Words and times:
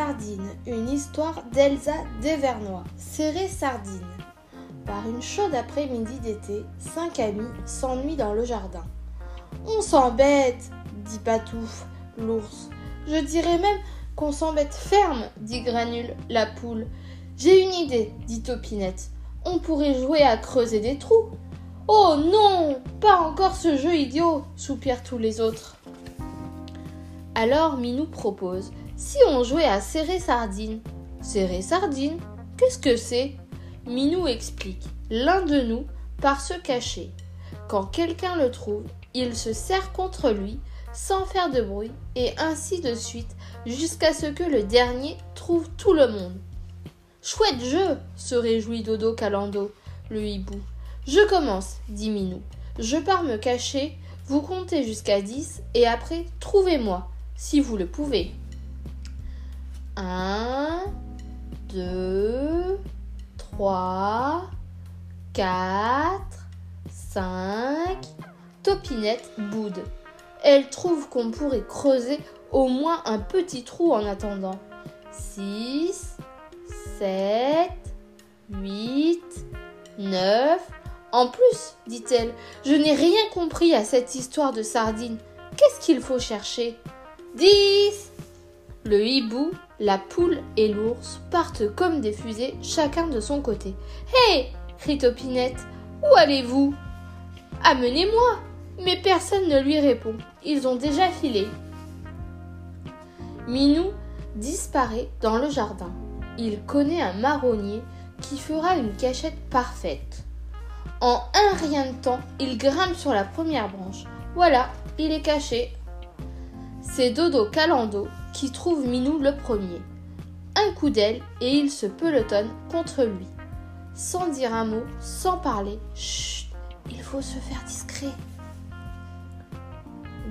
Sardine, 0.00 0.48
une 0.66 0.88
histoire 0.88 1.42
d'Elsa 1.52 1.92
Devernois. 2.22 2.84
Serré 2.96 3.48
Sardine. 3.48 4.00
Par 4.86 5.06
une 5.06 5.20
chaude 5.20 5.54
après-midi 5.54 6.18
d'été, 6.20 6.64
cinq 6.78 7.20
amis 7.20 7.50
s'ennuient 7.66 8.16
dans 8.16 8.32
le 8.32 8.46
jardin. 8.46 8.82
On 9.66 9.82
s'embête, 9.82 10.70
dit 11.04 11.18
Patouf, 11.18 11.84
l'ours. 12.16 12.70
Je 13.06 13.22
dirais 13.22 13.58
même 13.58 13.78
qu'on 14.16 14.32
s'embête 14.32 14.72
ferme, 14.72 15.24
dit 15.36 15.60
Granule, 15.60 16.16
la 16.30 16.46
poule. 16.46 16.86
J'ai 17.36 17.62
une 17.62 17.74
idée, 17.74 18.14
dit 18.26 18.40
Topinette. 18.40 19.10
On 19.44 19.58
pourrait 19.58 20.00
jouer 20.00 20.22
à 20.22 20.38
creuser 20.38 20.80
des 20.80 20.96
trous. 20.96 21.28
Oh 21.88 22.14
non, 22.16 22.80
pas 23.02 23.18
encore 23.18 23.54
ce 23.54 23.76
jeu 23.76 23.94
idiot, 23.94 24.44
soupirent 24.56 25.02
tous 25.02 25.18
les 25.18 25.42
autres. 25.42 25.76
Alors 27.34 27.76
Minou 27.76 28.06
propose 28.06 28.70
si 29.00 29.16
on 29.26 29.42
jouait 29.42 29.64
à 29.64 29.80
serrer 29.80 30.20
sardine. 30.20 30.80
Serrer 31.22 31.62
sardine 31.62 32.18
Qu'est-ce 32.58 32.78
que 32.78 32.96
c'est? 32.96 33.32
Minou 33.86 34.28
explique. 34.28 34.84
L'un 35.08 35.40
de 35.40 35.62
nous 35.62 35.86
part 36.20 36.42
se 36.42 36.52
cacher. 36.52 37.10
Quand 37.66 37.84
quelqu'un 37.84 38.36
le 38.36 38.50
trouve, 38.50 38.84
il 39.14 39.34
se 39.34 39.54
serre 39.54 39.92
contre 39.92 40.30
lui 40.30 40.60
sans 40.92 41.24
faire 41.24 41.50
de 41.50 41.62
bruit 41.62 41.92
et 42.14 42.34
ainsi 42.36 42.82
de 42.82 42.94
suite 42.94 43.34
jusqu'à 43.64 44.12
ce 44.12 44.26
que 44.26 44.44
le 44.44 44.64
dernier 44.64 45.16
trouve 45.34 45.70
tout 45.78 45.94
le 45.94 46.06
monde. 46.06 46.36
Chouette 47.22 47.64
jeu 47.64 47.96
se 48.16 48.34
réjouit 48.34 48.82
Dodo 48.82 49.14
Calando, 49.14 49.72
le 50.10 50.22
hibou. 50.22 50.58
Je 51.06 51.26
commence, 51.26 51.76
dit 51.88 52.10
Minou. 52.10 52.42
Je 52.78 52.98
pars 52.98 53.22
me 53.22 53.38
cacher, 53.38 53.96
vous 54.26 54.42
comptez 54.42 54.84
jusqu'à 54.84 55.22
dix 55.22 55.62
et 55.72 55.86
après 55.86 56.26
trouvez-moi, 56.38 57.08
si 57.34 57.60
vous 57.60 57.78
le 57.78 57.86
pouvez. 57.86 58.34
Un, 60.02 60.84
deux, 61.68 62.78
trois, 63.36 64.44
quatre, 65.34 66.46
cinq. 66.90 67.98
Topinette 68.62 69.30
boude. 69.36 69.82
Elle 70.42 70.70
trouve 70.70 71.10
qu'on 71.10 71.30
pourrait 71.30 71.66
creuser 71.68 72.18
au 72.50 72.68
moins 72.68 73.02
un 73.04 73.18
petit 73.18 73.62
trou 73.62 73.92
en 73.92 74.06
attendant. 74.06 74.58
Six, 75.12 76.16
sept, 76.98 77.70
huit, 78.50 79.44
neuf. 79.98 80.66
En 81.12 81.28
plus, 81.28 81.74
dit-elle, 81.86 82.32
je 82.64 82.72
n'ai 82.72 82.94
rien 82.94 83.20
compris 83.34 83.74
à 83.74 83.84
cette 83.84 84.14
histoire 84.14 84.54
de 84.54 84.62
sardines. 84.62 85.18
Qu'est-ce 85.58 85.84
qu'il 85.84 86.00
faut 86.00 86.18
chercher? 86.18 86.78
Dix 87.34 88.10
Le 88.84 89.04
hibou, 89.04 89.50
la 89.80 89.96
poule 89.96 90.38
et 90.58 90.68
l'ours 90.68 91.20
partent 91.30 91.74
comme 91.74 92.00
des 92.00 92.12
fusées, 92.12 92.54
chacun 92.62 93.08
de 93.08 93.18
son 93.18 93.40
côté. 93.40 93.74
Hé 94.28 94.52
crie 94.78 94.98
Topinette. 94.98 95.66
Où 96.02 96.14
allez-vous? 96.16 96.74
Amenez-moi 97.64 98.38
Mais 98.84 98.96
personne 98.96 99.48
ne 99.48 99.60
lui 99.60 99.78
répond. 99.78 100.14
Ils 100.44 100.66
ont 100.68 100.76
déjà 100.76 101.08
filé. 101.08 101.48
Minou 103.48 103.90
disparaît 104.36 105.08
dans 105.20 105.38
le 105.38 105.50
jardin. 105.50 105.90
Il 106.38 106.62
connaît 106.64 107.02
un 107.02 107.14
marronnier 107.14 107.82
qui 108.22 108.38
fera 108.38 108.76
une 108.76 108.94
cachette 108.94 109.38
parfaite. 109.50 110.24
En 111.00 111.22
un 111.34 111.56
rien 111.56 111.92
de 111.92 111.96
temps, 112.02 112.20
il 112.38 112.58
grimpe 112.58 112.94
sur 112.94 113.12
la 113.12 113.24
première 113.24 113.68
branche. 113.68 114.04
Voilà, 114.34 114.70
il 114.98 115.12
est 115.12 115.22
caché. 115.22 115.72
C'est 116.82 117.10
Dodo 117.10 117.46
Calando 117.50 118.08
qui 118.40 118.50
trouve 118.50 118.86
Minou 118.86 119.18
le 119.18 119.36
premier. 119.36 119.82
Un 120.56 120.72
coup 120.72 120.88
d'aile 120.88 121.20
et 121.42 121.58
il 121.58 121.70
se 121.70 121.84
pelotonne 121.84 122.48
contre 122.72 123.04
lui. 123.04 123.26
Sans 123.94 124.28
dire 124.28 124.54
un 124.54 124.64
mot, 124.64 124.84
sans 124.98 125.36
parler. 125.36 125.78
Chut, 125.94 126.48
il 126.90 127.02
faut 127.02 127.20
se 127.20 127.36
faire 127.36 127.62
discret. 127.66 128.14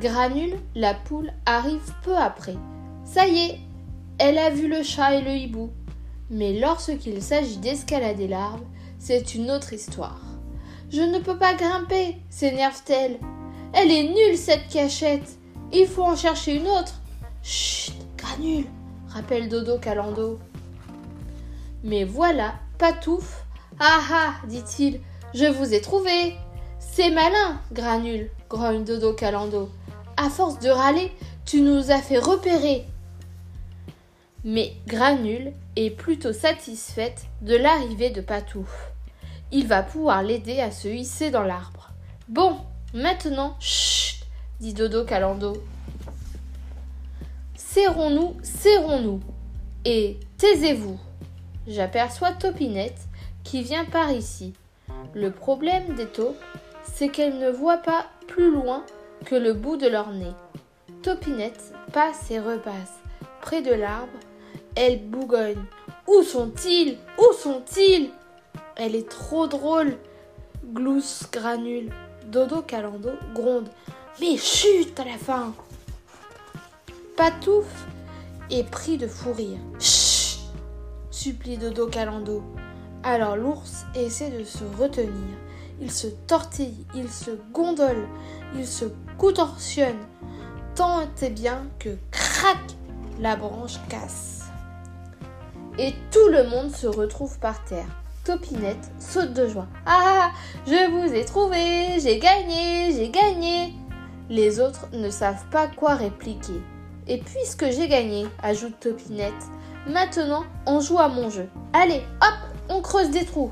Granule, 0.02 0.58
la 0.74 0.96
poule, 0.96 1.32
arrive 1.46 1.94
peu 2.02 2.18
après. 2.18 2.56
Ça 3.06 3.28
y 3.28 3.38
est, 3.38 3.60
elle 4.18 4.40
a 4.40 4.50
vu 4.50 4.68
le 4.68 4.82
chat 4.82 5.14
et 5.14 5.22
le 5.22 5.36
hibou. 5.36 5.70
Mais 6.32 6.60
lorsqu'il 6.60 7.22
s'agit 7.22 7.58
d'escalader 7.58 8.28
l'arbre, 8.28 8.66
c'est 8.98 9.36
une 9.36 9.52
autre 9.52 9.72
histoire. 9.72 10.22
Je 10.90 11.02
ne 11.02 11.20
peux 11.20 11.38
pas 11.38 11.54
grimper, 11.54 12.18
s'énerve-t-elle. 12.32 13.20
Elle 13.74 13.92
est 13.92 14.10
nulle 14.10 14.38
cette 14.38 14.68
cachette. 14.68 15.38
Il 15.72 15.86
faut 15.86 16.06
en 16.06 16.16
chercher 16.16 16.56
une 16.56 16.68
autre. 16.68 16.96
Chut, 17.44 17.94
rappelle 19.10 19.50
Dodo 19.50 19.78
Calando. 19.80 20.40
Mais 21.84 22.04
voilà, 22.04 22.56
Patouf. 22.78 23.46
Ah 23.80 24.02
ah, 24.12 24.34
dit-il, 24.48 25.00
je 25.34 25.46
vous 25.46 25.74
ai 25.74 25.82
trouvé. 25.82 26.36
C'est 26.80 27.10
malin, 27.12 27.60
granule, 27.72 28.30
grogne 28.50 28.84
Dodo 28.84 29.14
Calando. 29.14 29.70
À 30.18 30.30
force 30.30 30.60
de 30.60 30.70
râler, 30.70 31.12
tu 31.46 31.62
nous 31.62 31.92
as 31.92 32.02
fait 32.02 32.20
repérer. 32.20 32.86
Mais 34.44 34.74
Granule 34.88 35.54
est 35.76 35.90
plutôt 35.90 36.34
satisfaite 36.34 37.26
de 37.42 37.56
l'arrivée 37.56 38.10
de 38.10 38.22
Patouf. 38.22 38.92
Il 39.52 39.68
va 39.68 39.84
pouvoir 39.84 40.24
l'aider 40.24 40.60
à 40.60 40.72
se 40.72 40.88
hisser 40.88 41.30
dans 41.32 41.44
l'arbre. 41.44 41.90
Bon, 42.28 42.58
maintenant, 42.94 43.56
chut, 43.60 44.24
dit 44.60 44.74
Dodo 44.74 45.04
Calando. 45.04 45.62
Serrons-nous, 47.60 48.38
serrons-nous. 48.42 49.20
Et 49.84 50.18
taisez-vous. 50.38 50.98
J'aperçois 51.68 52.32
Topinette 52.32 53.02
qui 53.44 53.62
vient 53.62 53.84
par 53.84 54.12
ici. 54.12 54.54
Le 55.14 55.30
problème 55.30 55.94
des 55.94 56.06
taupes, 56.06 56.42
c'est 56.84 57.10
qu'elles 57.10 57.38
ne 57.38 57.50
voient 57.50 57.78
pas 57.78 58.06
plus 58.28 58.50
loin 58.50 58.86
que 59.26 59.36
le 59.36 59.54
bout 59.54 59.76
de 59.76 59.88
leur 59.88 60.12
nez. 60.12 60.32
Topinette 61.04 61.74
passe 61.92 62.32
et 62.32 62.40
repasse 62.40 62.94
près 63.42 63.62
de 63.62 63.74
l'arbre. 63.74 64.18
Elle 64.76 65.04
bougonne. 65.04 65.66
Où 66.08 66.24
sont-ils? 66.24 66.98
Où 67.18 67.34
sont-ils? 67.34 68.10
Elle 68.78 68.96
est 68.96 69.10
trop 69.10 69.48
drôle. 69.48 69.98
Glousse 70.64 71.28
granule. 71.30 71.92
Dodo 72.26 72.62
Calando 72.62 73.12
gronde. 73.36 73.70
Mais 74.22 74.38
chut 74.38 74.98
à 74.98 75.04
la 75.04 75.18
fin 75.18 75.54
Patouf 77.20 77.66
est 78.50 78.64
pris 78.64 78.98
de 78.98 79.06
fou 79.06 79.34
rire. 79.34 79.60
Chut 79.78 80.40
supplie 81.12 81.58
Dodo 81.58 81.88
Calando. 81.88 82.42
Alors 83.04 83.36
l'ours 83.36 83.84
essaie 83.94 84.30
de 84.30 84.46
se 84.46 84.64
retenir. 84.80 85.36
Il 85.82 85.92
se 85.92 86.08
tortille, 86.08 86.86
il 86.96 87.10
se 87.10 87.32
gondole, 87.52 88.08
il 88.56 88.66
se 88.66 88.86
contorsionne, 89.18 90.00
tant 90.76 91.02
et 91.22 91.30
bien 91.30 91.68
que 91.78 91.90
crac, 92.10 92.56
la 93.20 93.36
branche 93.36 93.82
casse. 93.90 94.46
Et 95.78 95.94
tout 96.12 96.30
le 96.30 96.46
monde 96.46 96.74
se 96.74 96.88
retrouve 96.88 97.38
par 97.40 97.66
terre. 97.66 98.02
Topinette 98.24 98.92
saute 98.98 99.34
de 99.34 99.46
joie. 99.46 99.68
Ah, 99.86 100.32
je 100.66 100.90
vous 100.90 101.14
ai 101.14 101.26
trouvé, 101.26 102.00
j'ai 102.00 102.18
gagné, 102.18 102.94
j'ai 102.94 103.10
gagné. 103.10 103.74
Les 104.30 104.62
autres 104.62 104.88
ne 104.94 105.10
savent 105.10 105.50
pas 105.52 105.68
quoi 105.68 105.96
répliquer. 105.96 106.62
Et 107.10 107.18
puisque 107.18 107.66
j'ai 107.72 107.88
gagné, 107.88 108.28
ajoute 108.44 108.80
Topinette, 108.80 109.34
maintenant 109.88 110.44
on 110.68 110.80
joue 110.80 111.00
à 111.00 111.08
mon 111.08 111.32
jeu. 111.32 111.50
Allez, 111.74 112.04
hop, 112.22 112.36
on 112.70 112.82
creuse 112.82 113.10
des 113.10 113.26
trous. 113.26 113.52